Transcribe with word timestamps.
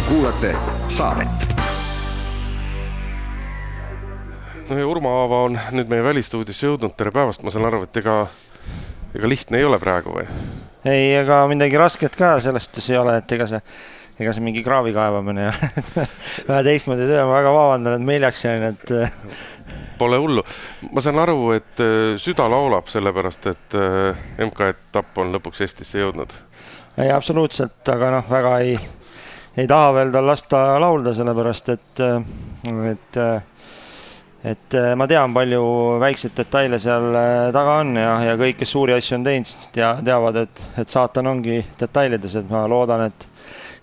Te 0.00 0.06
kuulate 0.08 0.56
saadet. 0.88 1.28
no 4.70 4.78
ja 4.78 4.86
Urmo 4.86 5.10
Aava 5.12 5.40
on 5.44 5.58
nüüd 5.76 5.90
meie 5.92 6.00
välistuudiosse 6.00 6.70
jõudnud, 6.70 6.94
tere 6.96 7.10
päevast, 7.12 7.42
ma 7.44 7.52
saan 7.52 7.66
aru, 7.68 7.82
et 7.84 7.98
ega, 8.00 8.14
ega 9.12 9.28
lihtne 9.28 9.58
ei 9.60 9.66
ole 9.68 9.76
praegu 9.82 10.14
või? 10.14 10.22
ei, 10.88 11.10
ega 11.18 11.42
midagi 11.50 11.76
rasket 11.76 12.16
ka 12.16 12.30
selles 12.40 12.64
suhtes 12.64 12.88
ei 12.88 12.96
ole, 12.96 13.18
et 13.20 13.34
ega 13.36 13.44
see, 13.50 13.60
ega 14.24 14.32
see 14.32 14.44
mingi 14.46 14.62
kraavi 14.64 14.94
kaevamine 14.96 15.42
ei 15.44 15.50
ole 15.50 16.06
vähe 16.48 16.62
teistmoodi 16.70 17.08
töö, 17.10 17.26
ma 17.28 17.34
väga 17.34 17.52
vabandan, 17.58 17.96
et 17.98 18.06
ma 18.06 18.16
hiljaks 18.16 18.44
jäin, 18.46 18.64
et 18.70 18.94
Pole 20.00 20.22
hullu, 20.22 20.46
ma 20.94 21.02
saan 21.04 21.20
aru, 21.20 21.50
et 21.58 21.82
äh, 21.84 22.14
süda 22.16 22.46
laulab 22.48 22.88
sellepärast, 22.88 23.50
et 23.52 23.76
äh, 23.76 24.24
MK-etapp 24.46 25.20
on 25.20 25.36
lõpuks 25.36 25.60
Eestisse 25.66 26.00
jõudnud. 26.00 26.32
ei, 26.96 27.12
absoluutselt, 27.12 27.84
aga 27.92 28.14
noh, 28.16 28.32
väga 28.32 28.54
ei, 28.64 28.80
ei 29.56 29.66
taha 29.70 29.94
veel 29.94 30.12
tal 30.14 30.26
lasta 30.26 30.62
laulda, 30.80 31.14
sellepärast 31.16 31.72
et, 31.74 32.02
et, 32.92 33.18
et 34.52 34.78
ma 34.96 35.08
tean, 35.10 35.34
palju 35.34 35.64
väikseid 36.02 36.36
detaile 36.36 36.78
seal 36.82 37.10
taga 37.54 37.80
on 37.82 37.96
ja, 37.98 38.14
ja 38.30 38.38
kõik, 38.40 38.60
kes 38.62 38.76
suuri 38.76 38.94
asju 38.96 39.18
on 39.18 39.26
teinud, 39.26 39.66
tea, 39.74 39.92
teavad, 40.06 40.42
et, 40.46 40.64
et 40.80 40.88
saatan 40.88 41.32
ongi 41.34 41.60
detailides, 41.80 42.38
et 42.40 42.50
ma 42.50 42.66
loodan, 42.70 43.08
et, 43.10 43.28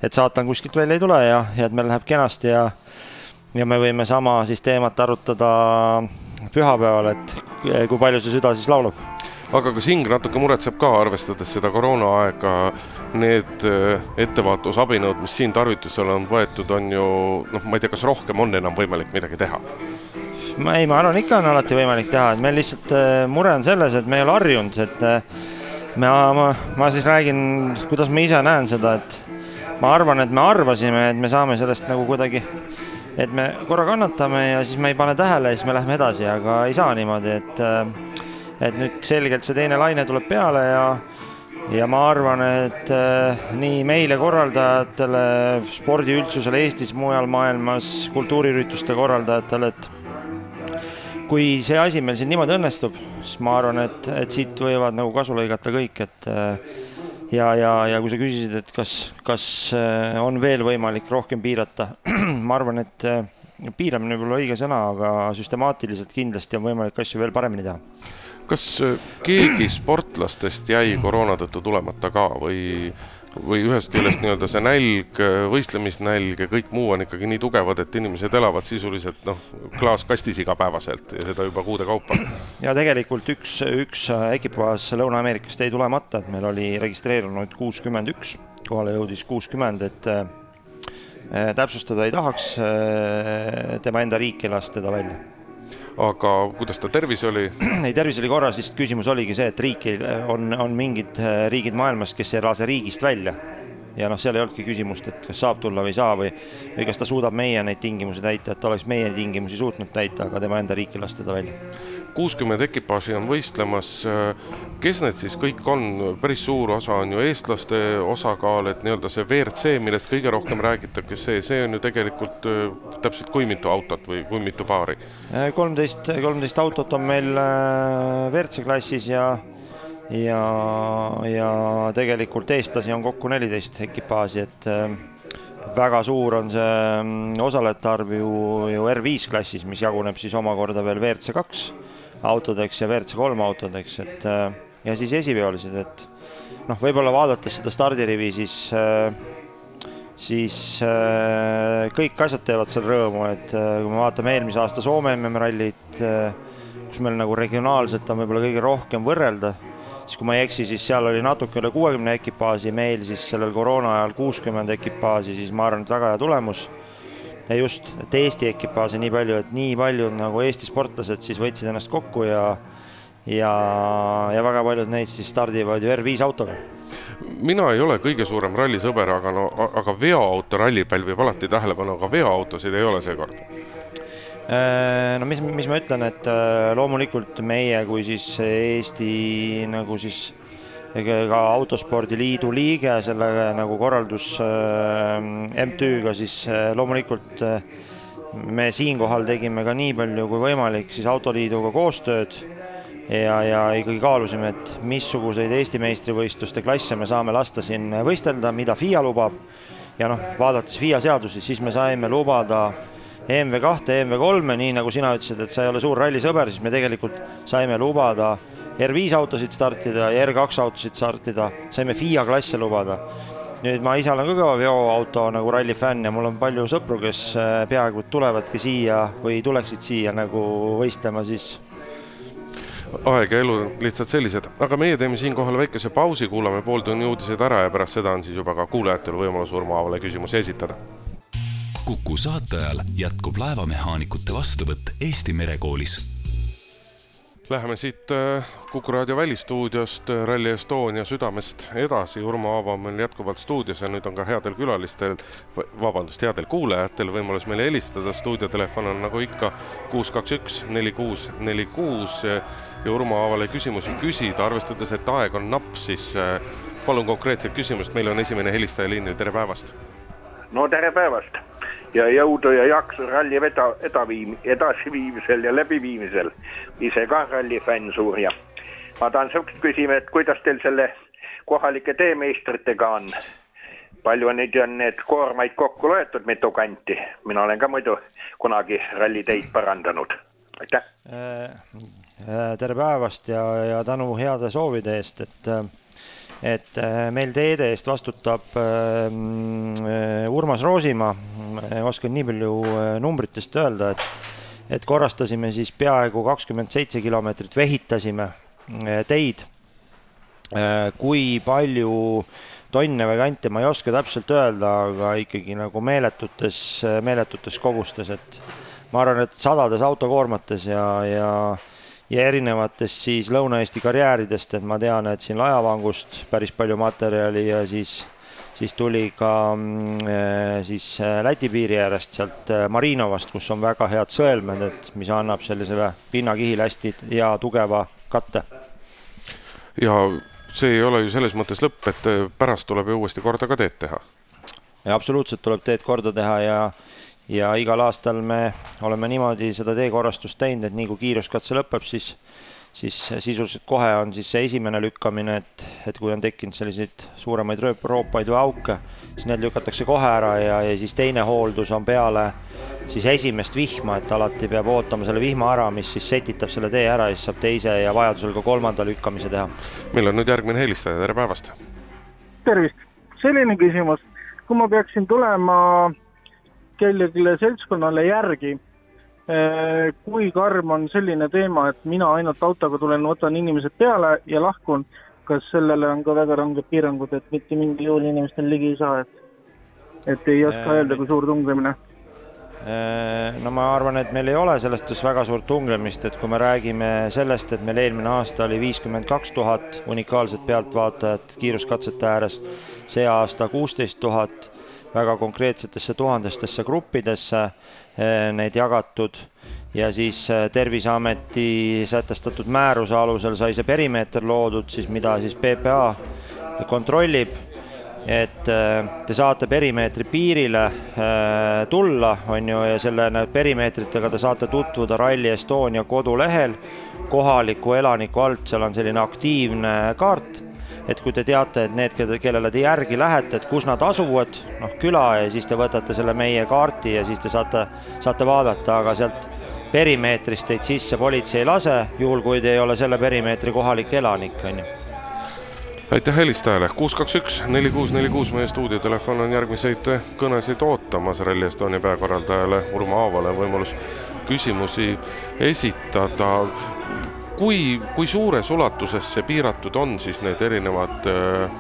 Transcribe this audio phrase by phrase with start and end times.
[0.01, 2.69] et saatan kuskilt välja ei tule ja, ja et meil läheb kenasti ja
[3.57, 5.49] ja me võime sama siis teemat arutada
[6.53, 8.97] pühapäeval, et kui palju see süda siis laulab.
[9.53, 12.53] aga kas hing natuke muretseb ka, arvestades seda koroonaaega,
[13.15, 17.05] need äh, ettevaatusabinõud, mis siin tarvitusele on võetud, on ju
[17.51, 19.61] noh, ma ei tea, kas rohkem on enam võimalik midagi teha?
[20.57, 23.65] ma ei, ma arvan, ikka on alati võimalik teha, et meil lihtsalt äh, mure on
[23.65, 25.37] selles, et me ei ole harjunud, et äh,
[26.01, 26.47] ma, ma,
[26.79, 27.39] ma siis räägin,
[27.91, 29.19] kuidas ma ise näen seda, et
[29.83, 32.41] ma arvan, et me arvasime, et me saame sellest nagu kuidagi
[33.17, 36.25] et me korra kannatame ja siis me ei pane tähele ja siis me läheme edasi,
[36.29, 37.61] aga ei saa niimoodi, et
[38.61, 40.83] et nüüd selgelt see teine laine tuleb peale ja
[41.73, 45.23] ja ma arvan, et äh, nii meile korraldajatele,
[45.75, 49.89] spordiüldsusele Eestis, mujal maailmas, kultuuriürituste korraldajatele, et
[51.27, 55.11] kui see asi meil siin niimoodi õnnestub, siis ma arvan, et, et siit võivad nagu
[55.15, 56.69] kasu lõigata kõik, et äh,
[57.35, 58.95] ja, ja, ja kui sa küsisid, et kas,
[59.27, 61.91] kas äh, on veel võimalik rohkem piirata,
[62.47, 63.09] ma arvan, et
[63.75, 67.79] piiramine võib olla õige sõna, aga süstemaatiliselt kindlasti on võimalik asju veel paremini teha.
[68.49, 72.91] Kas äh, keegi sportlastest jäi koroona tõttu tulemata ka või
[73.45, 75.19] või ühest küljest nii-öelda see nälg,
[75.51, 79.39] võistlemisnälg ja kõik muu on ikkagi nii tugevad, et inimesed elavad sisuliselt noh,
[79.77, 82.17] klaas kastis igapäevaselt ja seda juba kuude kaupa.
[82.63, 84.07] ja tegelikult üks, üks
[84.39, 91.53] ekipaaž Lõuna-Ameerikast jäi tulemata, et meil oli registreerunud kuuskümmend üks, kohale jõudis kuuskümmend, et äh,
[91.55, 95.36] täpsustada ei tahaks äh,, tema enda riik ei lasta teda välja
[95.97, 97.47] aga kuidas ta tervis oli?
[97.85, 99.99] ei, tervis oli korras, lihtsalt küsimus oligi see, et riik ei,
[100.29, 103.33] on, on mingid äh, riigid maailmas, kes ei lase riigist välja.
[103.97, 106.29] ja noh, seal ei olnudki küsimust, et kas saab tulla või ei saa või,
[106.75, 110.41] või kas ta suudab meie neid tingimusi täita, et oleks meie tingimusi suutnud täita, aga
[110.43, 113.89] tema enda riik ei lasta teda välja kuuskümmend ekipaaži on võistlemas.
[114.81, 115.83] kes need siis kõik on,
[116.21, 121.17] päris suur osa on ju eestlaste osakaal, et nii-öelda see WRC, millest kõige rohkem räägitakse,
[121.17, 124.97] see, see on ju tegelikult äh, täpselt kui mitu autot või kui mitu paari?
[125.55, 129.29] kolmteist, kolmteist autot on meil äh, WRC klassis ja
[130.09, 130.41] ja,
[131.27, 131.51] ja
[131.95, 134.93] tegelikult eestlasi on kokku neliteist ekipaaži, et äh,
[135.77, 138.31] väga suur on see mm, osalejate arv ju,
[138.71, 141.67] ju R5 klassis, mis jaguneb siis omakorda veel WRC kaks
[142.25, 144.53] autodeks ja WRC kolm autodeks, et äh,
[144.85, 146.05] ja siis esiveolised, et
[146.67, 149.11] noh, võib-olla vaadates seda stardirivi, siis äh,
[150.17, 155.99] siis äh, kõik asjad teevad seal rõõmu, et kui me vaatame eelmise aasta Soome MM-rallit,
[156.87, 159.53] kus meil nagu regionaalselt on võib-olla kõige rohkem võrrelda,
[160.07, 163.53] siis kui ma ei eksi, siis seal oli natuke üle kuuekümne ekipaaži, meil siis sellel
[163.53, 166.65] koroona ajal kuuskümmend ekipaaži, siis ma arvan, et väga hea tulemus
[167.49, 171.69] ja just, et Eesti ekipaaže nii palju, et nii palju nagu Eesti sportlased siis võtsid
[171.71, 172.57] ennast kokku ja
[173.27, 173.51] ja,
[174.33, 176.55] ja väga paljud neist siis stardivad ju R5 autoga.
[177.41, 179.47] mina ei ole kõige suurem rallisõber, aga no,
[179.81, 183.35] aga veoauto ralli pälvib alati tähelepanu, aga veoautosid ei ole seekord
[184.47, 190.29] äh, no mis, mis ma ütlen, et äh, loomulikult meie kui siis Eesti nagu siis
[191.05, 195.21] ka Autospordiliidu liige, selle nagu korraldus äh,
[195.67, 197.61] MTÜ-ga, siis äh, loomulikult äh,
[198.47, 202.35] me siinkohal tegime ka nii palju kui võimalik siis Autoliiduga koostööd
[203.09, 208.75] ja, ja ikkagi kaalusime, et missuguseid Eesti meistrivõistluste klasse me saame lasta siin võistelda, mida
[208.75, 209.37] FIA lubab.
[209.99, 212.71] ja noh, vaadates FIA seadusi, siis me saime lubada
[213.27, 216.63] EMV kahte, EMV kolme, nii nagu sina ütlesid, et sa ei ole suur rallisõber, siis
[216.63, 217.17] me tegelikult
[217.49, 218.37] saime lubada
[218.79, 222.99] R5 autosid startida ja R2 autosid startida, saime FIA klasse lubada.
[223.57, 226.99] nüüd ma ise olen ka kõva veoauto nagu ralli fänn ja mul on palju sõpru,
[227.01, 230.43] kes äh, peaaegu tulevadki siia või tuleksid siia nagu
[230.77, 231.55] võistlema, siis
[233.05, 237.63] aeg ja elu lihtsalt sellised, aga meie teeme siinkohal väikese pausi, kuulame pooltunni uudised ära
[237.65, 240.77] ja pärast seda on siis juba ka kuulajatel võimalus Urmo Aavale küsimusi esitada.
[241.85, 246.16] kuku saate ajal jätkub laevamehaanikute vastuvõtt Eesti merekoolis
[247.49, 252.21] Läheme siit äh, Kuku raadio välistuudiost äh, Rally Estonia südamest edasi.
[252.21, 255.15] Urmo Aava on meil jätkuvalt stuudios ja nüüd on ka headel külalistel,
[255.55, 258.13] vabandust, headel kuulajatel võimalus meile helistada.
[258.13, 259.51] stuudiotelefon on nagu ikka
[259.93, 265.35] kuus, kaks, üks, neli, kuus, neli, kuus ja Urmo Aavale küsimusi küsida, arvestades, et aeg
[265.35, 266.41] on napp, siis äh,
[266.85, 269.71] palun konkreetset küsimust, meil on esimene helistaja liinil, tere päevast!
[270.51, 271.47] no tere päevast!
[271.93, 276.31] ja jõudu ja jaksu ralli eda, edaviim-, edasiviimisel ja läbiviimisel.
[276.79, 278.31] Ise ka rallifänn suur ja
[279.01, 280.89] ma tahan sihukest küsima, et kuidas teil selle
[281.45, 283.09] kohalike teemeistritega on?
[284.03, 286.97] palju neid on need koormaid kokku loetud, mitu kanti?
[287.25, 287.97] mina olen ka muidu
[288.39, 290.13] kunagi ralliteid parandanud.
[290.59, 290.83] aitäh
[291.13, 291.51] äh,!
[292.29, 295.65] äh tere päevast ja, ja tänu heade soovide eest, et äh,
[296.43, 296.77] et
[297.11, 298.57] meil teede eest vastutab
[300.29, 301.15] Urmas Roosimaa,
[301.83, 302.51] oskan nii palju
[303.01, 304.03] numbritest öelda, et
[304.69, 308.29] et korrastasime siis peaaegu kakskümmend seitse kilomeetrit, vehitasime
[309.07, 309.45] teid.
[310.97, 311.91] kui palju
[312.71, 316.59] tonne või kante, ma ei oska täpselt öelda, aga ikkagi nagu meeletutes,
[317.03, 318.39] meeletutes kogustes, et
[318.91, 321.31] ma arvan, et sadades autokoormates ja, ja
[322.09, 327.61] ja erinevatest siis Lõuna-Eesti karjääridest, et ma tean, et siin Laevangust päris palju materjali ja
[327.67, 327.99] siis,
[328.55, 333.61] siis tuli ka mm, eh, siis eh, Läti piiri äärest sealt eh, Marinovast, kus on
[333.61, 338.43] väga head sõelmed, et mis annab sellisele pinnakihile hästi hea tugeva katte.
[339.81, 339.99] ja
[340.53, 342.07] see ei ole ju selles mõttes lõpp, et
[342.37, 343.99] pärast tuleb ju uuesti korda ka teed teha.
[344.95, 346.59] absoluutselt tuleb teed korda teha ja
[347.29, 352.15] ja igal aastal me oleme niimoodi seda teekorrastust teinud, et nii kui kiiruskatse lõpeb, siis
[352.77, 357.61] siis sisuliselt kohe on siis see esimene lükkamine, et, et kui on tekkinud selliseid suuremaid
[357.63, 358.75] rööp, roopaid või auke,
[359.15, 362.27] siis need lükatakse kohe ära ja, ja siis teine hooldus on peale
[362.87, 366.85] siis esimest vihma, et alati peab ootama selle vihma ära, mis siis setitab selle tee
[366.89, 369.49] ära ja siis saab teise ja vajadusel ka kolmanda lükkamise teha.
[369.97, 371.51] meil on nüüd järgmine helistaja, tere päevast!
[372.45, 372.85] tervist,
[373.23, 374.03] selline küsimus,
[374.45, 375.57] kui ma peaksin tulema
[376.77, 378.57] kellelegi seltskonnale järgi.
[379.27, 384.39] Eh, kui karm on selline teema, et mina ainult autoga tulen, võtan inimesed peale ja
[384.39, 384.85] lahkun,
[385.27, 389.01] kas sellele on ka väga ranged piirangud, et mitte mingil juhul inimestel ligi ei saa,
[389.03, 389.11] et,
[390.07, 391.75] et ei oska äh, öelda, kui suur tunglemine?
[392.67, 396.31] Eh, no ma arvan, et meil ei ole selles suhtes väga suurt tunglemist, et kui
[396.31, 402.39] me räägime sellest, et meil eelmine aasta oli viiskümmend kaks tuhat unikaalset pealtvaatajat kiiruskatsete ääres,
[402.87, 404.49] see aasta kuusteist tuhat
[404.93, 407.43] väga konkreetsetesse tuhandestesse gruppidesse
[407.97, 409.17] eh, neid jagatud.
[409.73, 415.93] Ja siis eh, Terviseameti sätestatud määruse alusel sai see perimeeter loodud, siis mida siis PPA
[416.69, 417.35] kontrollib,
[418.07, 420.65] et eh, te saate perimeetri piirile
[421.69, 426.55] tulla, on ju, ja selle perimeetritega te saate tutvuda Rally Estonia kodulehel,
[427.09, 430.46] kohaliku elaniku alt, seal on selline aktiivne kaart
[430.87, 434.75] et kui te teate, et need, kellele te järgi lähete, et kus nad asuvad, noh,
[434.81, 437.65] küla ja siis te võtate selle meie kaarti ja siis te saate,
[437.99, 439.29] saate vaadata, aga sealt
[439.71, 444.39] perimeetrist teid sisse politsei ei lase, juhul kui te ei ole selle perimeetri kohalik elanik,
[444.43, 444.69] on ju.
[445.91, 449.87] Aitäh helistajale, kuus, kaks, üks, neli, kuus, neli, kuus, meie stuudiotelefon on järgmiseid
[450.19, 451.21] kõnesid ootamas.
[451.23, 453.71] Rally Estonia peakorraldajale Urmo Aavale võimalus
[454.27, 454.97] küsimusi
[455.39, 456.31] esitada
[457.37, 461.57] kui, kui suures ulatuses see piiratud on siis need erinevad eh,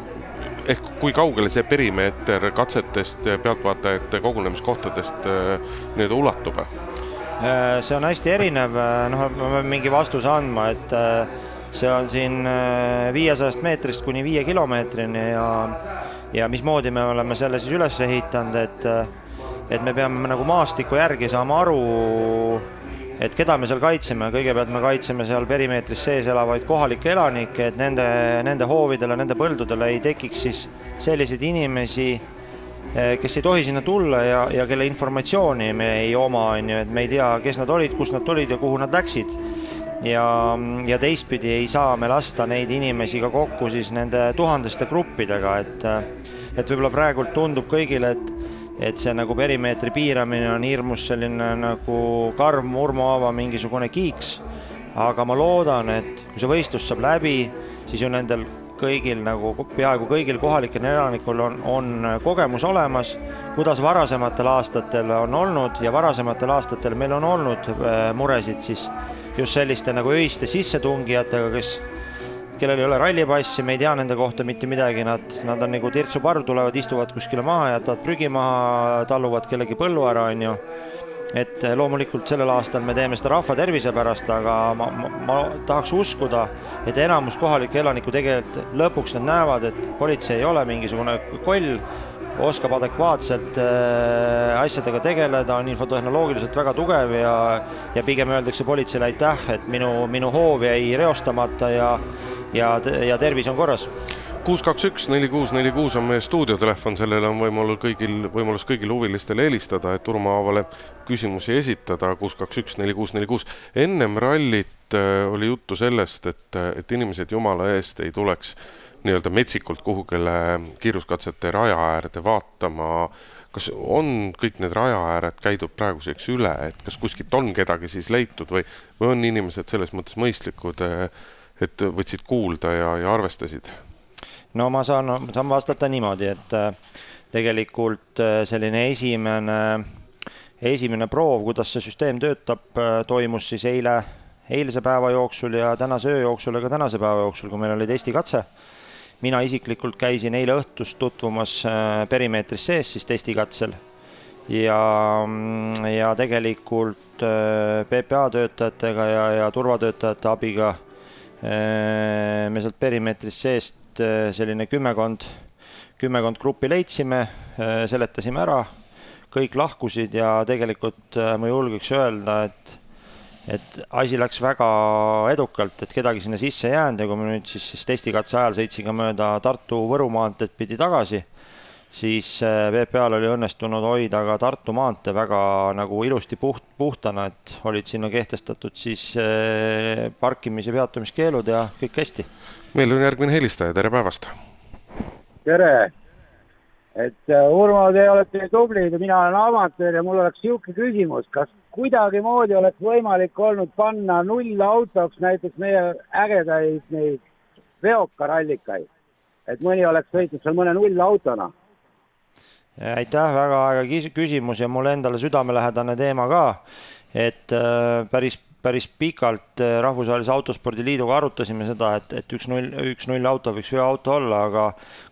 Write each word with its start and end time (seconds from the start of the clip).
ehk 0.73 0.93
kui 1.01 1.13
kaugele 1.15 1.51
see 1.53 1.63
perimeeter 1.67 2.49
katsetest, 2.55 3.27
pealtvaatajate 3.43 4.21
kogunemiskohtadest 4.23 5.27
eh, 5.29 5.51
nii-öelda 5.95 6.17
ulatub? 6.17 6.63
Eh, 6.63 7.77
see 7.85 7.97
on 7.97 8.07
hästi 8.09 8.33
erinev, 8.33 8.79
noh, 9.13 9.27
ma 9.37 9.51
pean 9.57 9.69
mingi 9.69 9.93
vastuse 9.93 10.29
andma, 10.31 10.71
et 10.73 10.97
see 11.77 11.89
on 11.91 12.09
siin 12.09 12.41
viiesajast 13.13 13.61
meetrist 13.61 14.05
kuni 14.05 14.23
viie 14.25 14.43
kilomeetrini 14.47 15.29
ja 15.29 15.47
ja 16.33 16.47
mismoodi 16.51 16.91
me 16.91 17.03
oleme 17.03 17.35
selle 17.35 17.59
siis 17.59 17.71
üles 17.77 17.99
ehitanud, 18.03 18.55
et 18.55 18.87
et 19.69 19.83
me 19.83 19.93
peame 19.93 20.29
nagu 20.31 20.45
maastiku 20.47 20.95
järgi 20.95 21.29
saama 21.29 21.61
aru, 21.61 21.79
et 23.19 23.33
keda 23.33 23.57
me 23.57 23.67
seal 23.69 23.81
kaitseme, 23.81 24.29
kõigepealt 24.33 24.71
me 24.73 24.81
kaitseme 24.83 25.25
seal 25.25 25.47
perimeetris 25.49 26.03
sees 26.09 26.27
elavaid 26.29 26.65
kohalikke 26.67 27.11
elanikke, 27.15 27.71
et 27.71 27.77
nende, 27.79 28.05
nende 28.45 28.67
hoovidele, 28.69 29.17
nende 29.17 29.37
põldudele 29.37 29.89
ei 29.93 30.01
tekiks 30.03 30.43
siis 30.45 30.63
selliseid 31.01 31.41
inimesi, 31.49 32.11
eh, 32.93 33.15
kes 33.21 33.39
ei 33.39 33.45
tohi 33.45 33.65
sinna 33.65 33.81
tulla 33.85 34.21
ja, 34.25 34.43
ja 34.53 34.67
kelle 34.69 34.85
informatsiooni 34.85 35.71
me 35.73 35.89
ei 36.03 36.13
oma, 36.15 36.51
on 36.59 36.69
ju, 36.69 36.83
et 36.85 36.93
me 36.93 37.07
ei 37.07 37.11
tea, 37.15 37.31
kes 37.43 37.61
nad 37.63 37.73
olid, 37.73 37.97
kust 37.97 38.13
nad 38.13 38.25
tulid 38.27 38.53
ja 38.53 38.61
kuhu 38.61 38.77
nad 38.81 38.93
läksid. 38.93 39.33
ja, 40.05 40.23
ja 40.85 40.99
teistpidi 41.01 41.49
ei 41.49 41.67
saa 41.67 41.95
me 41.97 42.07
lasta 42.07 42.45
neid 42.45 42.69
inimesi 42.69 43.19
ka 43.19 43.31
kokku 43.33 43.69
siis 43.73 43.89
nende 43.91 44.29
tuhandeste 44.37 44.85
gruppidega, 44.85 45.57
et 45.57 45.87
et 46.57 46.69
võib-olla 46.69 46.89
praegult 46.89 47.33
tundub 47.33 47.67
kõigile, 47.69 48.15
et 48.15 48.36
et 48.79 48.99
see 49.01 49.13
nagu 49.13 49.35
perimeetri 49.35 49.91
piiramine 49.93 50.51
on 50.53 50.63
hirmus 50.63 51.07
selline 51.09 51.49
nagu 51.57 51.97
karm 52.37 52.75
Urmo 52.77 53.09
Aava 53.13 53.31
mingisugune 53.33 53.89
kiiks. 53.89 54.39
aga 54.97 55.25
ma 55.25 55.35
loodan, 55.37 55.89
et 55.93 56.23
kui 56.33 56.41
see 56.41 56.49
võistlus 56.49 56.87
saab 56.89 57.03
läbi, 57.05 57.51
siis 57.85 58.01
ju 58.01 58.09
nendel 58.09 58.45
kõigil 58.77 59.21
nagu 59.25 59.51
peaaegu 59.75 60.07
kõigil 60.09 60.39
kohalikel 60.41 60.85
elanikul 60.85 61.39
on, 61.41 61.59
on 61.65 62.07
kogemus 62.23 62.65
olemas, 62.65 63.15
kuidas 63.55 63.81
varasematel 63.81 64.49
aastatel 64.49 65.11
on 65.19 65.33
olnud 65.37 65.81
ja 65.81 65.93
varasematel 65.93 66.53
aastatel 66.53 66.95
meil 66.95 67.13
on 67.17 67.25
olnud 67.25 67.69
äh, 67.73 68.09
muresid 68.17 68.61
siis 68.61 68.87
just 69.37 69.53
selliste 69.53 69.93
nagu 69.93 70.13
öiste 70.13 70.49
sissetungijatega, 70.49 71.49
kes 71.53 71.77
kellel 72.59 72.79
ei 72.81 72.85
ole 72.85 72.97
rallipassi, 73.01 73.63
me 73.63 73.75
ei 73.75 73.81
tea 73.81 73.93
nende 73.97 74.15
kohta 74.17 74.45
mitte 74.47 74.67
midagi, 74.69 75.03
nad, 75.07 75.23
nad 75.47 75.61
on 75.63 75.73
nagu 75.73 75.91
tirtsuparv, 75.93 76.45
tulevad, 76.47 76.75
istuvad 76.75 77.13
kuskile 77.15 77.45
maha, 77.45 77.73
jätavad 77.77 78.03
prügi 78.05 78.29
maha, 78.33 79.05
talluvad 79.09 79.49
kellegi 79.49 79.77
põllu 79.79 80.07
ära, 80.09 80.27
on 80.33 80.45
ju. 80.47 80.55
et 81.35 81.59
loomulikult 81.75 82.29
sellel 82.29 82.47
aastal 82.53 82.85
me 82.87 82.93
teeme 82.95 83.17
seda 83.19 83.33
rahva 83.33 83.55
tervise 83.59 83.91
pärast, 83.91 84.29
aga 84.31 84.53
ma, 84.79 84.85
ma, 84.95 85.09
ma 85.27 85.39
tahaks 85.67 85.91
uskuda, 85.91 86.45
et 86.87 86.97
enamus 87.03 87.35
kohalikke 87.35 87.81
elanikke 87.81 88.13
tegelikult 88.15 88.77
lõpuks 88.79 89.17
nad 89.17 89.27
näevad, 89.27 89.67
et 89.67 89.81
politsei 89.99 90.39
ei 90.39 90.47
ole 90.47 90.63
mingisugune 90.69 91.17
koll, 91.43 91.75
oskab 92.39 92.77
adekvaatselt 92.77 93.57
äh, 93.59 94.55
asjadega 94.61 95.01
tegeleda, 95.03 95.57
on 95.57 95.67
infotehnoloogiliselt 95.71 96.55
väga 96.55 96.73
tugev 96.77 97.13
ja 97.17 97.35
ja 97.95 98.03
pigem 98.05 98.29
öeldakse 98.29 98.63
politseile 98.63 99.09
aitäh, 99.09 99.49
et 99.55 99.67
minu, 99.67 100.07
minu 100.07 100.29
hoov 100.31 100.63
jäi 100.67 100.93
reostamata 100.97 101.69
ja 101.73 101.91
ja, 102.53 102.77
ja 103.07 103.17
tervis 103.17 103.47
on 103.47 103.57
korras 103.57 103.87
kuus, 104.47 104.61
kaks, 104.63 104.85
üks, 104.87 105.05
neli, 105.11 105.27
kuus, 105.27 105.51
neli, 105.51 105.73
kuus 105.75 105.97
on 105.99 106.05
meie 106.07 106.21
stuudiotelefon, 106.23 106.95
sellele 106.95 107.27
on 107.27 107.41
võimalus 107.41 107.81
kõigil, 107.81 108.29
võimalus 108.31 108.63
kõigil 108.67 108.93
huvilistele 108.93 109.43
helistada, 109.43 109.91
et 109.97 110.07
Urmo 110.07 110.37
Aavale 110.37 110.63
küsimusi 111.07 111.57
esitada, 111.57 112.13
kuus, 112.15 112.37
kaks, 112.39 112.61
üks, 112.61 112.77
neli, 112.79 112.95
kuus, 112.95 113.11
neli, 113.15 113.27
kuus. 113.27 113.43
ennem 113.75 114.15
rallit 114.23 114.95
äh, 114.95 115.25
oli 115.27 115.51
juttu 115.51 115.75
sellest, 115.75 116.29
et, 116.31 116.59
et 116.79 116.95
inimesed 116.95 117.35
jumala 117.35 117.73
eest 117.75 117.99
ei 118.05 118.13
tuleks 118.15 118.55
nii-öelda 119.03 119.31
metsikult 119.35 119.83
kuhugile 119.83 120.37
kiiruskatsete 120.79 121.51
raja 121.51 121.75
äärde 121.91 122.23
vaatama, 122.23 123.09
kas 123.51 123.67
on 123.75 124.31
kõik 124.39 124.61
need 124.63 124.75
raja 124.75 124.99
ääred 125.15 125.43
käidud 125.43 125.75
praeguseks 125.75 126.31
üle, 126.31 126.53
et 126.69 126.79
kas 126.87 126.95
kuskilt 127.01 127.33
on 127.35 127.51
kedagi 127.57 127.91
siis 127.91 128.07
leitud 128.13 128.51
või, 128.53 128.63
või 128.99 129.11
on 129.15 129.27
inimesed 129.27 129.67
selles 129.67 129.91
mõttes 129.97 130.15
mõistlikud, 130.19 130.87
et 131.61 131.81
võtsid 131.81 132.23
kuulda 132.27 132.73
ja, 132.73 132.95
ja 133.01 133.13
arvestasid? 133.13 133.71
no 134.57 134.69
ma 134.69 134.83
saan, 134.83 135.29
saan 135.33 135.49
vastata 135.49 135.89
niimoodi, 135.91 136.29
et 136.33 136.53
äh, 136.55 136.71
tegelikult 137.33 138.21
äh, 138.23 138.41
selline 138.47 138.87
esimene, 138.91 139.57
esimene 140.61 141.07
proov, 141.11 141.43
kuidas 141.49 141.73
see 141.73 141.83
süsteem 141.89 142.21
töötab, 142.21 142.69
äh, 142.79 143.01
toimus 143.07 143.49
siis 143.51 143.67
eile, 143.69 143.97
eilse 144.49 144.81
päeva 144.81 145.11
jooksul 145.11 145.59
ja 145.59 145.75
tänase 145.77 146.13
öö 146.13 146.23
jooksul 146.23 146.55
ja 146.55 146.63
ka 146.63 146.71
tänase 146.71 146.99
päeva 146.99 147.27
jooksul, 147.27 147.51
kui 147.51 147.59
meil 147.61 147.75
oli 147.75 147.87
testikatse. 147.87 148.43
mina 149.21 149.41
isiklikult 149.41 149.95
käisin 149.97 150.35
eile 150.35 150.53
õhtust 150.53 150.97
tutvumas 150.99 151.63
perimeetris 152.09 152.65
sees 152.65 152.91
siis 152.93 153.05
testikatsel 153.05 153.73
ja, 154.49 154.77
ja 155.97 156.15
tegelikult 156.15 157.25
PPA 157.89 158.29
töötajatega 158.29 159.05
ja, 159.05 159.31
ja 159.31 159.51
turvatöötajate 159.51 160.29
abiga 160.29 160.75
me 161.41 162.61
sealt 162.63 162.79
perimeetrist 162.81 163.43
seest 163.45 164.01
selline 164.33 164.65
kümmekond, 164.69 165.25
kümmekond 166.01 166.39
gruppi 166.41 166.69
leidsime, 166.69 167.19
seletasime 167.89 168.41
ära, 168.41 168.57
kõik 169.33 169.57
lahkusid 169.57 170.17
ja 170.17 170.39
tegelikult 170.49 171.17
ma 171.37 171.49
julgeks 171.51 171.93
öelda, 171.93 172.39
et 172.49 172.75
et 173.47 173.77
asi 173.95 174.17
läks 174.19 174.41
väga 174.43 174.67
edukalt, 175.31 175.79
et 175.83 175.93
kedagi 175.95 176.19
sinna 176.23 176.39
sisse 176.39 176.67
ei 176.67 176.73
jäänud 176.75 176.99
ja 176.99 177.07
kui 177.07 177.19
ma 177.19 177.29
nüüd 177.29 177.47
siis, 177.47 177.63
siis 177.71 177.85
testikatse 177.87 178.35
ajal 178.35 178.57
sõitsin 178.57 178.89
ka 178.89 178.95
mööda 178.95 179.29
Tartu-Võru 179.43 180.09
maanteed 180.11 180.51
pidi 180.59 180.75
tagasi, 180.79 181.21
siis 181.97 182.29
PPA-l 182.43 183.17
oli 183.17 183.31
õnnestunud 183.33 183.85
hoida 183.87 184.21
ka 184.27 184.37
Tartu 184.41 184.75
maantee 184.77 185.15
väga 185.17 185.39
nagu 185.77 186.03
ilusti 186.05 186.37
puht, 186.37 186.63
puhtana, 186.77 187.25
et 187.31 187.57
olid 187.65 187.89
sinna 187.89 188.11
kehtestatud 188.13 188.75
siis 188.77 189.09
parkimis- 190.21 190.69
ja 190.69 190.77
peatumiskeelud 190.77 191.49
ja 191.49 191.67
kõik 191.81 192.01
hästi 192.03 192.25
meil 192.77 192.93
on 192.93 193.01
järgmine 193.01 193.33
helistaja, 193.33 193.73
tere 193.73 193.89
päevast! 193.89 194.27
tere! 195.45 195.91
et 196.97 197.29
äh, 197.29 197.47
Urmo, 197.53 197.83
te 197.93 198.07
olete 198.09 198.49
tublid 198.49 198.93
ja 198.93 198.99
mina 198.99 199.19
olen 199.21 199.35
amatöör 199.35 199.93
ja 199.99 200.03
mul 200.03 200.17
oleks 200.21 200.41
niisugune 200.43 200.75
küsimus, 200.77 201.27
kas 201.33 201.49
kuidagimoodi 201.77 202.57
oleks 202.57 202.81
võimalik 202.81 203.39
olnud 203.39 203.69
panna 203.77 204.23
nullautoks 204.25 205.19
näiteks 205.21 205.57
meie 205.61 205.83
ägedaid 206.25 206.81
neid 206.93 207.21
veokarallikaid, 207.85 208.89
et 209.47 209.61
mõni 209.61 209.85
oleks 209.85 210.09
sõitnud 210.13 210.41
seal 210.41 210.57
mõne 210.57 210.73
nullautona? 210.77 211.51
Aitäh, 212.77 213.33
väga 213.33 213.61
äge 213.83 214.11
küsimus 214.13 214.59
ja 214.61 214.67
mulle 214.67 214.93
endale 214.93 215.17
südamelähedane 215.21 215.95
teema 215.97 216.27
ka, 216.29 216.43
et 217.13 217.55
äh, 217.55 218.05
päris 218.11 218.39
päris 218.67 218.87
pikalt 218.99 219.61
eh, 219.61 219.79
Rahvusvahelise 219.81 220.31
Autospordi 220.33 220.85
Liiduga 220.85 221.17
arutasime 221.17 221.67
seda, 221.67 221.93
et, 221.99 222.13
et 222.19 222.33
üks 222.35 222.49
null, 222.51 222.71
üks 222.91 223.07
null 223.09 223.29
auto 223.29 223.53
võiks 223.55 223.71
veoauto 223.73 224.15
olla, 224.17 224.43
aga 224.49 224.65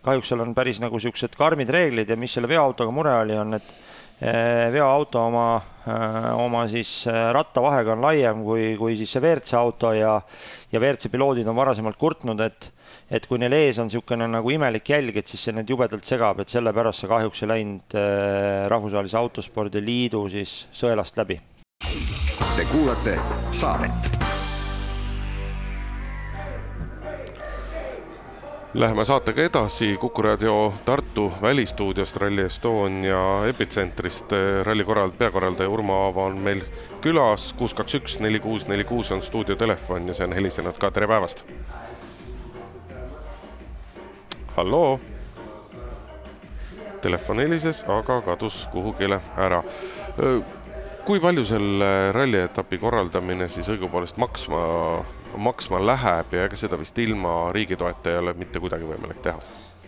kahjuks 0.04 0.32
seal 0.32 0.42
on 0.44 0.54
päris 0.56 0.80
nagu 0.82 0.98
niisugused 0.98 1.36
karmid 1.38 1.70
reeglid 1.72 2.10
ja 2.10 2.18
mis 2.20 2.34
selle 2.36 2.50
veoautoga 2.50 2.94
mure 2.94 3.14
oli, 3.22 3.36
on, 3.38 3.56
et 3.56 3.70
eh, 4.20 4.66
veoauto 4.74 5.22
oma, 5.30 5.46
oma 6.42 6.66
siis 6.72 6.90
rattavahega 7.06 7.94
on 7.94 8.04
laiem 8.08 8.42
kui, 8.44 8.72
kui 8.80 8.98
siis 8.98 9.14
see 9.14 9.22
WRC 9.22 9.54
auto 9.60 9.94
ja 9.94 10.18
ja 10.72 10.82
WRC 10.82 11.12
piloodid 11.12 11.46
on 11.46 11.56
varasemalt 11.56 11.96
kurtnud, 12.00 12.42
et 12.42 12.72
et 13.10 13.26
kui 13.26 13.38
neil 13.38 13.54
ees 13.54 13.78
on 13.78 13.90
niisugune 13.90 14.26
nagu 14.30 14.50
imelik 14.50 14.88
jälg, 14.90 15.16
et 15.16 15.26
siis 15.26 15.48
see 15.48 15.54
neid 15.54 15.68
jubedalt 15.70 16.04
segab, 16.04 16.40
et 16.40 16.52
sellepärast 16.52 17.04
see 17.04 17.10
kahjuks 17.10 17.42
ei 17.42 17.52
läinud 17.52 18.00
Rahvusvahelise 18.72 19.20
Autospordi 19.20 19.84
Liidu 19.84 20.26
siis 20.32 20.64
sõelast 20.74 21.18
läbi 21.22 21.40
Te 22.56 22.64
kuulate 22.72 23.18
saadet. 23.50 24.10
Läheme 28.74 29.04
saatega 29.04 29.42
edasi 29.42 29.96
Kuku 30.00 30.22
raadio 30.22 30.72
Tartu 30.84 31.32
välistuudiost 31.42 32.16
Rally 32.16 32.44
Estonia 32.44 33.46
epitsentrist. 33.48 34.32
ralli 34.62 34.84
korrald-, 34.84 35.16
peakorraldaja 35.18 35.68
Urmo 35.68 35.94
Aava 36.06 36.24
on 36.24 36.38
meil 36.38 36.60
külas, 37.00 37.52
kuus, 37.52 37.74
kaks, 37.74 37.94
üks, 37.94 38.20
neli, 38.20 38.40
kuus, 38.40 38.68
neli, 38.68 38.84
kuus 38.84 39.12
on 39.12 39.22
stuudiotelefon 39.22 40.08
ja 40.08 40.14
see 40.14 40.26
on 40.26 40.32
helisenud 40.32 40.80
ka, 40.80 40.90
tere 40.90 41.08
päevast. 41.08 41.44
Halloo. 44.56 45.00
Telefon 47.02 47.38
helises, 47.44 47.84
aga 47.88 48.20
kadus 48.24 48.64
kuhugile 48.72 49.20
ära 49.36 49.62
kui 51.06 51.20
palju 51.22 51.44
selle 51.46 51.88
rallietapi 52.14 52.80
korraldamine 52.82 53.46
siis 53.52 53.68
õigupoolest 53.70 54.16
maksma, 54.18 54.62
maksma 55.38 55.78
läheb 55.84 56.32
ja 56.34 56.46
ega 56.48 56.58
seda 56.58 56.78
vist 56.80 56.98
ilma 56.98 57.52
riigi 57.54 57.78
toeta 57.78 58.10
ei 58.10 58.18
ole 58.18 58.34
mitte 58.34 58.58
kuidagi 58.62 58.88
võimalik 58.88 59.20
teha? 59.22 59.38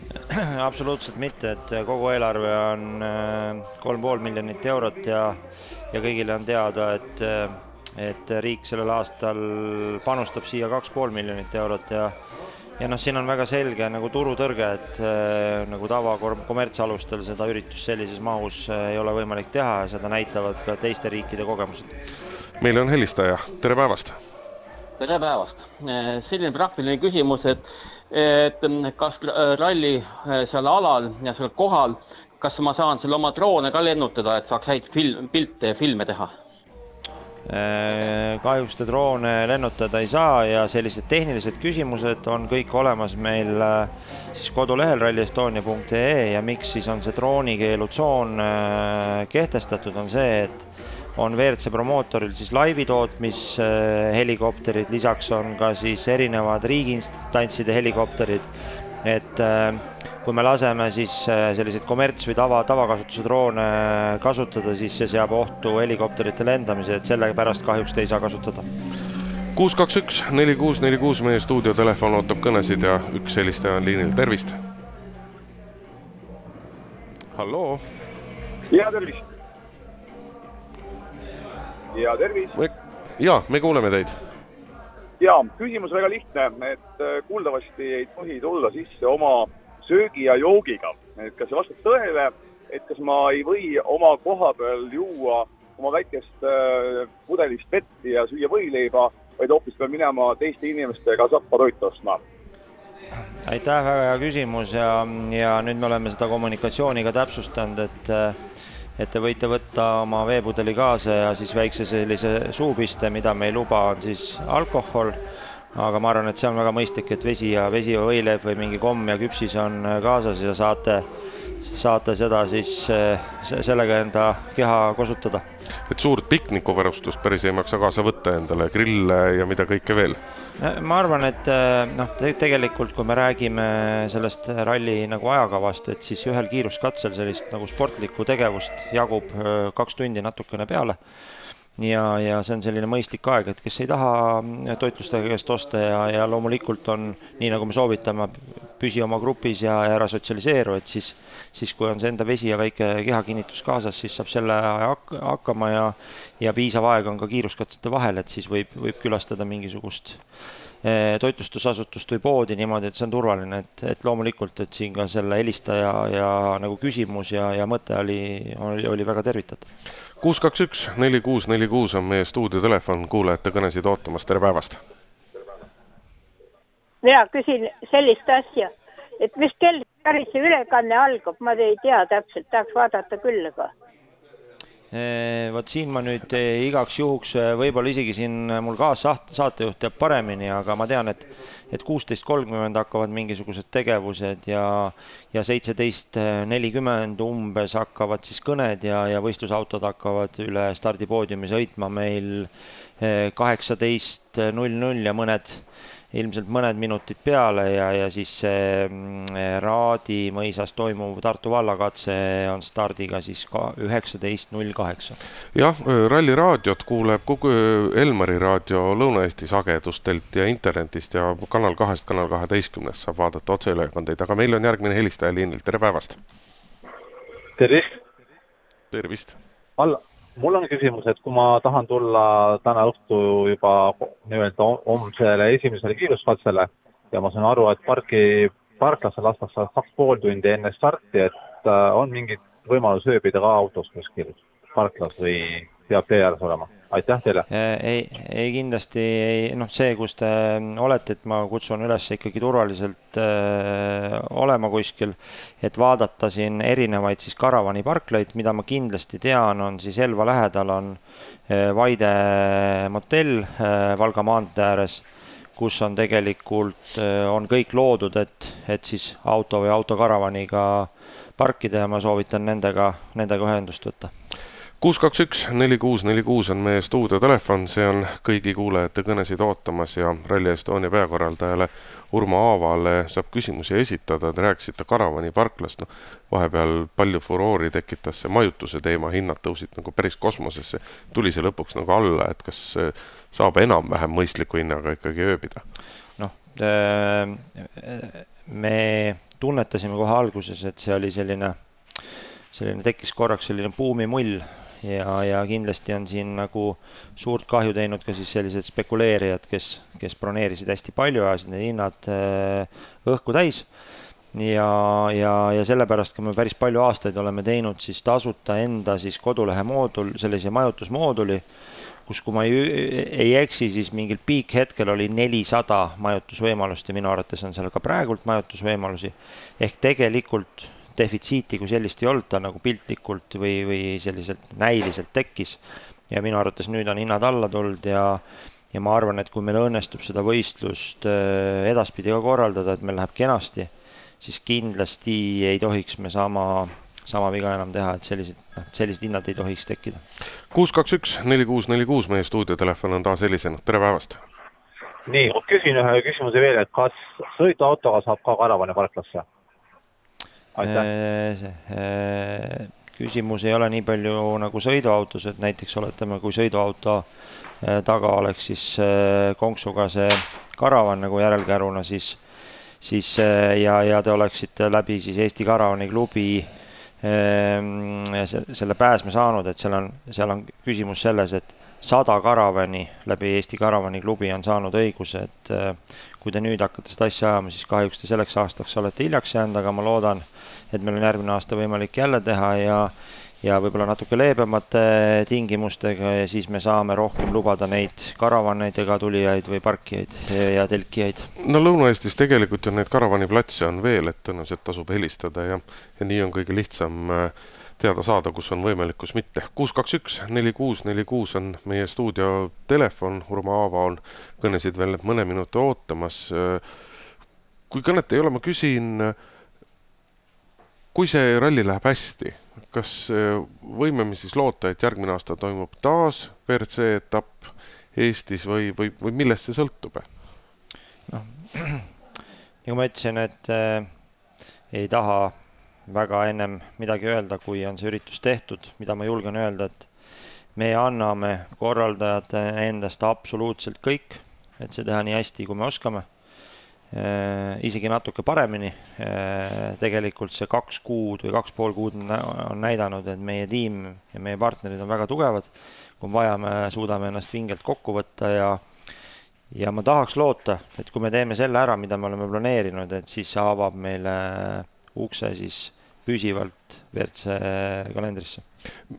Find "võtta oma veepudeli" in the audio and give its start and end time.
109.47-110.75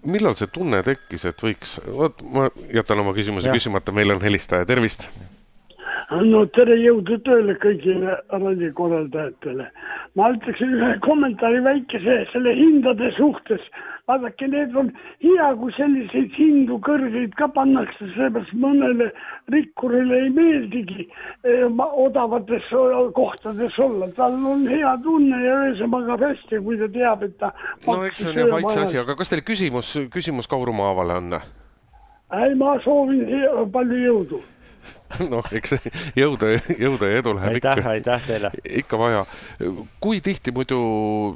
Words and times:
millal 0.04 0.36
see 0.36 0.52
tunne 0.54 0.84
tekkis, 0.84 1.26
et 1.26 1.42
võiks, 1.42 1.80
vot 1.88 2.22
ma 2.22 2.50
jätan 2.74 3.00
oma 3.00 3.16
küsimuse 3.16 3.48
ja. 3.50 3.56
küsimata, 3.56 3.96
meil 3.96 4.12
on 4.12 4.22
helistaja, 4.22 4.68
tervist 4.68 5.08
no 6.10 6.42
tere 6.56 6.78
jõudu 6.80 7.20
tööle 7.26 7.54
kõigile 7.62 8.18
rallikorraldajatele. 8.34 9.68
ma 10.18 10.32
ütleksin 10.34 10.74
ühe 10.74 10.96
kommentaari 11.06 11.62
väikese 11.64 12.26
selle 12.32 12.56
hindade 12.58 13.12
suhtes. 13.18 13.62
vaadake, 14.10 14.48
need 14.48 14.74
on 14.76 14.90
hea, 15.22 15.48
kui 15.62 15.72
selliseid 15.78 16.34
hindu 16.34 16.80
kõrgeid 16.82 17.36
ka 17.38 17.48
pannakse, 17.54 18.08
seepärast 18.16 18.56
mõnele 18.58 19.12
rikkurile 19.54 20.24
ei 20.24 20.30
meeldigi 20.34 21.06
eh, 21.46 21.66
odavates 21.78 22.66
kohtades 23.14 23.78
olla, 23.78 24.10
tal 24.18 24.34
on 24.34 24.66
hea 24.68 24.98
tunne 25.04 25.46
ja 25.46 25.62
öösel 25.68 25.94
magab 25.94 26.26
hästi, 26.26 26.58
kui 26.66 26.82
ta 26.82 26.90
teab, 26.90 27.24
et 27.24 27.38
ta. 27.38 27.54
no 27.86 28.02
eks 28.04 28.24
see 28.26 28.34
on 28.34 28.42
jah 28.42 28.54
maitse 28.58 28.80
asi, 28.88 28.98
aga 28.98 29.16
kas 29.16 29.30
teil 29.30 29.46
küsimus, 29.46 29.94
küsimus 30.10 30.50
Kauru 30.50 30.74
Maavale 30.74 31.22
on? 31.22 31.42
ei, 32.34 32.56
ma 32.58 32.80
soovin 32.82 33.28
palju 33.70 34.08
jõudu 34.08 34.42
noh, 35.34 35.46
eks 35.56 35.76
jõuda, 36.18 36.54
jõuda 36.78 37.10
ja 37.10 37.22
edu 37.22 37.34
läheb 37.38 37.58
aitäh, 37.58 37.80
ikka, 37.82 37.90
aitäh 37.96 38.26
teile. 38.28 38.52
ikka 38.82 39.00
vaja. 39.02 39.26
kui 40.04 40.22
tihti 40.26 40.54
muidu 40.56 40.80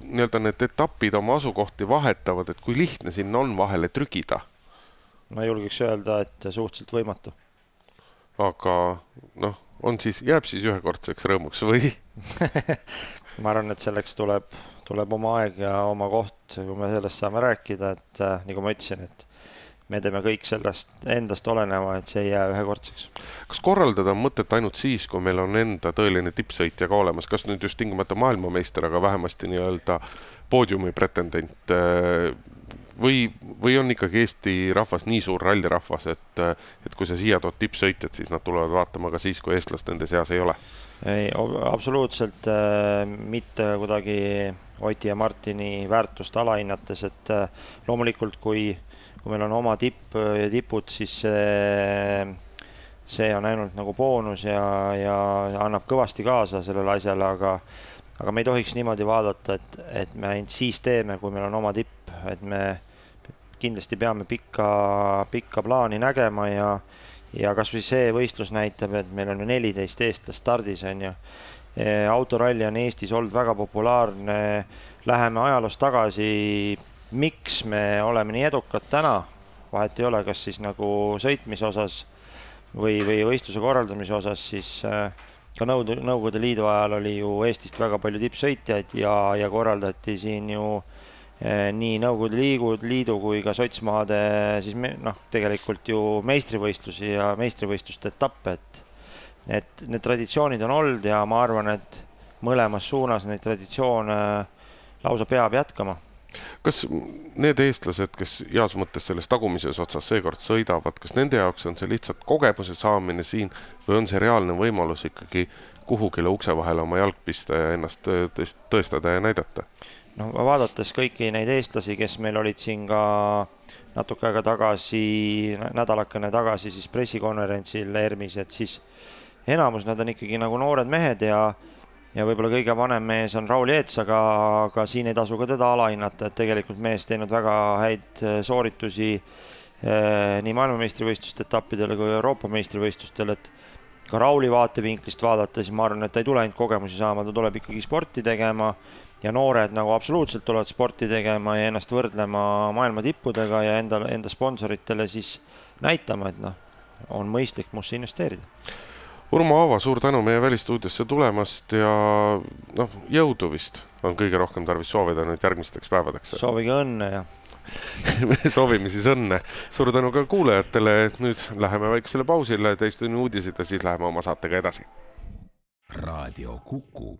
nii-öelda 0.03 0.41
need 0.43 0.65
etapid 0.69 1.17
oma 1.19 1.37
asukohti 1.41 1.87
vahetavad, 1.89 2.53
et 2.53 2.61
kui 2.63 2.77
lihtne 2.77 3.13
sinna 3.15 3.43
on 3.43 3.55
vahele 3.57 3.89
trügida? 3.89 4.43
ma 5.33 5.47
julgeks 5.47 5.81
öelda, 5.81 6.21
et 6.27 6.49
suhteliselt 6.49 6.93
võimatu. 6.93 7.33
aga 8.41 8.75
noh, 9.41 9.59
on 9.83 9.99
siis, 9.99 10.21
jääb 10.25 10.47
siis 10.49 10.65
ühekordseks 10.69 11.27
rõõmuks 11.29 11.63
või 11.67 11.91
ma 13.41 13.53
arvan, 13.53 13.73
et 13.73 13.83
selleks 13.83 14.15
tuleb, 14.17 14.47
tuleb 14.87 15.13
oma 15.17 15.37
aeg 15.41 15.59
ja 15.63 15.75
oma 15.89 16.09
koht, 16.11 16.55
kui 16.55 16.77
me 16.77 16.89
sellest 16.93 17.21
saame 17.21 17.43
rääkida, 17.43 17.93
et 17.97 18.23
äh, 18.23 18.47
nagu 18.49 18.63
ma 18.63 18.73
ütlesin, 18.75 19.07
et 19.07 19.27
me 19.91 19.99
teeme 20.01 20.21
kõik 20.23 20.45
sellest 20.47 21.07
endast 21.11 21.47
oleneva, 21.51 21.97
et 21.99 22.11
see 22.11 22.23
ei 22.23 22.31
jää 22.31 22.45
ühekordseks. 22.53 23.09
kas 23.51 23.59
korraldada 23.63 24.13
on 24.15 24.21
mõtet 24.23 24.53
ainult 24.55 24.79
siis, 24.79 25.07
kui 25.11 25.21
meil 25.21 25.41
on 25.43 25.57
enda 25.59 25.91
tõeline 25.95 26.31
tippsõitja 26.35 26.87
ka 26.87 26.95
olemas, 26.95 27.27
kas 27.27 27.47
nüüd 27.49 27.63
just 27.63 27.77
tingimata 27.77 28.15
maailmameister, 28.15 28.87
aga 28.87 29.01
vähemasti 29.01 29.51
nii-öelda 29.51 29.99
poodiumi 30.49 30.91
pretendent 30.95 31.73
või, 33.01 33.27
või 33.63 33.77
on 33.79 33.91
ikkagi 33.91 34.23
Eesti 34.23 34.55
rahvas 34.75 35.07
nii 35.09 35.21
suur 35.21 35.41
rallirahvas, 35.41 36.07
et, 36.13 36.41
et 36.85 36.95
kui 36.95 37.09
sa 37.09 37.17
siia 37.19 37.39
tood 37.43 37.57
tippsõitjad, 37.59 38.13
siis 38.15 38.31
nad 38.33 38.43
tulevad 38.45 38.73
vaatama 38.73 39.11
ka 39.13 39.21
siis, 39.21 39.41
kui 39.41 39.57
eestlast 39.57 39.89
nende 39.89 40.07
seas 40.09 40.31
ei 40.31 40.41
ole? 40.43 40.55
Ei, 41.05 41.29
absoluutselt 41.71 42.47
äh, 42.47 43.03
mitte 43.07 43.73
kuidagi 43.77 44.53
Oti 44.83 45.07
ja 45.07 45.15
Martini 45.15 45.85
väärtust 45.89 46.37
alahinnates, 46.37 47.03
et 47.03 47.29
äh, 47.31 47.49
loomulikult 47.87 48.35
kui 48.41 48.71
äh, 48.71 48.93
kui 49.23 49.31
meil 49.31 49.45
on 49.45 49.55
oma 49.55 49.77
tipp 49.79 50.17
ja 50.17 50.49
tipud, 50.51 50.89
siis 50.91 51.15
see, 51.23 52.23
see 53.07 53.29
on 53.35 53.47
ainult 53.47 53.75
nagu 53.77 53.93
boonus 53.95 54.43
ja, 54.43 54.63
ja 54.99 55.17
annab 55.63 55.87
kõvasti 55.87 56.25
kaasa 56.27 56.59
sellele 56.65 56.97
asjale, 56.97 57.29
aga 57.37 57.53
aga 58.19 58.31
me 58.31 58.43
ei 58.43 58.47
tohiks 58.47 58.75
niimoodi 58.75 59.07
vaadata, 59.07 59.55
et, 59.55 59.77
et 60.03 60.11
me 60.19 60.27
ainult 60.35 60.51
siis 60.53 60.81
teeme, 60.83 61.17
kui 61.21 61.31
meil 61.33 61.47
on 61.47 61.55
oma 61.61 61.71
tipp, 61.73 62.11
et 62.29 62.43
me 62.43 62.59
kindlasti 63.63 63.95
peame 63.97 64.27
pikka, 64.27 64.67
pikka 65.31 65.63
plaani 65.63 65.97
nägema 66.03 66.49
ja 66.51 66.67
ja 67.39 67.53
kasvõi 67.57 67.81
see 67.85 68.13
võistlus 68.15 68.53
näitab, 68.53 68.93
et 68.99 69.11
meil 69.15 69.33
on 69.33 69.43
ju 69.43 69.49
neliteist 69.49 70.01
eestlast 70.01 70.43
stardis, 70.43 70.83
on 70.87 71.01
ju. 71.07 71.13
autoralli 72.13 72.65
on 72.67 72.77
Eestis 72.77 73.11
olnud 73.11 73.33
väga 73.33 73.55
populaarne, 73.57 74.65
läheme 75.05 75.39
ajaloos 75.41 75.77
tagasi. 75.81 76.77
Miks 77.11 77.63
me 77.65 78.01
oleme 78.03 78.33
nii 78.33 78.43
edukad 78.49 78.85
täna, 78.89 79.23
vahet 79.71 79.99
ei 79.99 80.05
ole, 80.05 80.23
kas 80.25 80.43
siis 80.43 80.59
nagu 80.61 80.87
sõitmise 81.21 81.65
osas 81.65 82.03
või, 82.75 82.99
või 83.05 83.19
võistluse 83.25 83.61
korraldamise 83.61 84.13
osas, 84.17 84.45
siis 84.53 84.69
äh, 84.85 85.11
ka 85.57 85.67
Nõukogude, 85.69 86.41
Liidu 86.41 86.65
ajal 86.69 86.97
oli 86.97 87.17
ju 87.19 87.35
Eestist 87.45 87.77
väga 87.79 87.99
palju 88.01 88.21
tippsõitjaid 88.23 88.95
ja, 88.97 89.13
ja 89.37 89.49
korraldati 89.53 90.17
siin 90.17 90.49
ju 90.49 90.65
nii 91.43 91.97
Nõukogude 91.99 92.39
Liidu, 92.39 92.77
Liidu 92.87 93.17
kui 93.19 93.41
ka 93.43 93.51
sotsmaade 93.57 94.19
siis 94.63 94.77
me, 94.79 94.93
noh, 95.03 95.17
tegelikult 95.33 95.89
ju 95.91 95.99
meistrivõistlusi 96.23 97.13
ja 97.17 97.33
meistrivõistluste 97.39 98.13
etappe, 98.13 98.57
et 98.57 98.81
et 99.51 99.81
need 99.91 99.99
traditsioonid 99.99 100.61
on 100.63 100.71
olnud 100.71 101.03
ja 101.03 101.17
ma 101.27 101.41
arvan, 101.43 101.73
et 101.73 101.97
mõlemas 102.47 102.85
suunas 102.87 103.25
neid 103.27 103.43
traditsioone 103.43 104.15
lausa 105.03 105.27
peab 105.27 105.57
jätkama 105.59 105.97
kas 106.63 106.83
need 107.35 107.59
eestlased, 107.61 108.15
kes 108.17 108.37
heas 108.51 108.75
mõttes 108.79 109.05
selles 109.09 109.27
tagumises 109.29 109.79
otsas 109.83 110.07
seekord 110.09 110.41
sõidavad, 110.41 110.97
kas 111.01 111.15
nende 111.17 111.37
jaoks 111.37 111.67
on 111.69 111.77
see 111.77 111.89
lihtsalt 111.91 112.23
kogemuse 112.25 112.75
saamine 112.77 113.25
siin 113.27 113.51
või 113.87 113.99
on 114.01 114.09
see 114.09 114.21
reaalne 114.23 114.55
võimalus 114.57 115.05
ikkagi 115.09 115.45
kuhugile 115.89 116.31
ukse 116.31 116.55
vahele 116.57 116.85
oma 116.85 117.01
jalg 117.01 117.19
pista 117.25 117.59
ja 117.59 117.73
ennast 117.75 118.07
tõestada 118.71 119.17
ja 119.17 119.23
näidata? 119.23 119.67
No 120.19 120.29
vaadates 120.45 120.93
kõiki 120.95 121.31
neid 121.33 121.49
eestlasi, 121.49 121.97
kes 121.99 122.19
meil 122.23 122.37
olid 122.37 122.61
siin 122.61 122.87
ka 122.89 123.03
natuke 123.95 124.27
aega 124.29 124.41
tagasi, 124.45 125.03
nädalakene 125.75 126.31
tagasi 126.33 126.71
siis 126.73 126.87
pressikonverentsil 126.93 127.95
ERMis, 127.95 128.37
et 128.41 128.51
siis 128.51 128.79
enamus 129.47 129.85
nad 129.85 129.99
on 129.99 130.13
ikkagi 130.13 130.39
nagu 130.41 130.57
noored 130.61 130.89
mehed 130.89 131.25
ja 131.27 131.45
ja 132.13 132.25
võib-olla 132.27 132.51
kõige 132.53 132.75
vanem 132.77 133.05
mees 133.09 133.33
on 133.39 133.47
Raul 133.49 133.71
Jeets, 133.73 133.97
aga, 134.03 134.19
aga 134.67 134.85
siin 134.89 135.09
ei 135.09 135.17
tasu 135.17 135.37
ka 135.39 135.47
teda 135.49 135.71
alahinnata, 135.73 136.29
et 136.29 136.37
tegelikult 136.37 136.77
mees 136.81 137.07
teinud 137.09 137.31
väga 137.31 137.55
häid 137.81 138.21
äh, 138.21 138.35
sooritusi 138.45 139.15
eh, 139.17 140.37
nii 140.45 140.53
maailmameistrivõistluste 140.53 141.47
etappidel 141.47 141.95
kui 141.97 142.11
Euroopa 142.13 142.51
meistrivõistlustel, 142.53 143.33
et 143.33 143.49
ka 144.09 144.21
Rauli 144.21 144.51
vaatevinklist 144.51 145.25
vaadates 145.25 145.71
ma 145.73 145.87
arvan, 145.87 146.05
et 146.05 146.13
ta 146.13 146.21
ei 146.21 146.27
tule 146.27 146.43
ainult 146.43 146.57
kogemusi 146.59 146.99
saama, 146.99 147.25
ta 147.25 147.33
tuleb 147.33 147.57
ikkagi 147.63 147.81
sporti 147.81 148.21
tegema 148.25 148.69
ja 149.23 149.31
noored 149.31 149.73
nagu 149.75 149.93
absoluutselt 149.95 150.45
tulevad 150.45 150.67
sporti 150.67 151.07
tegema 151.07 151.57
ja 151.57 151.69
ennast 151.71 151.91
võrdlema 151.91 152.71
maailma 152.75 153.03
tippudega 153.05 153.63
ja 153.63 153.77
enda, 153.79 154.03
enda 154.11 154.29
sponsoritele 154.29 155.07
siis 155.07 155.37
näitama, 155.81 156.29
et 156.33 156.41
noh, 156.43 156.57
on 157.09 157.31
mõistlik 157.31 157.71
musse 157.71 157.95
investeerida 157.95 158.43
Urmo 159.33 159.55
Aava, 159.57 159.79
suur 159.81 159.97
tänu 159.99 160.21
meie 160.21 160.41
välistuudiosse 160.41 161.07
tulemast 161.09 161.73
ja 161.73 161.93
noh, 162.77 162.97
jõudu 163.09 163.49
vist 163.49 163.79
on 164.05 164.13
kõige 164.19 164.37
rohkem 164.37 164.67
tarvis 164.67 164.91
soovida 164.93 165.25
nüüd 165.25 165.41
järgmisteks 165.41 165.89
päevadeks. 165.89 166.35
soovige 166.37 166.75
õnne 166.83 167.07
ja 167.15 167.23
me 168.29 168.37
soovime 168.53 168.91
siis 168.93 169.07
õnne. 169.09 169.39
suur 169.73 169.89
tänu 169.95 170.11
ka 170.13 170.25
kuulajatele, 170.29 170.95
nüüd 171.23 171.41
läheme 171.57 171.95
väiksele 171.95 172.27
pausile, 172.29 172.75
teist 172.77 173.01
tunni 173.01 173.17
uudised 173.25 173.57
ja 173.57 173.65
siis 173.65 173.83
läheme 173.83 174.05
oma 174.05 174.21
saatega 174.21 174.61
edasi. 174.61 174.85
raadio 176.03 176.59
Kuku 176.65 177.17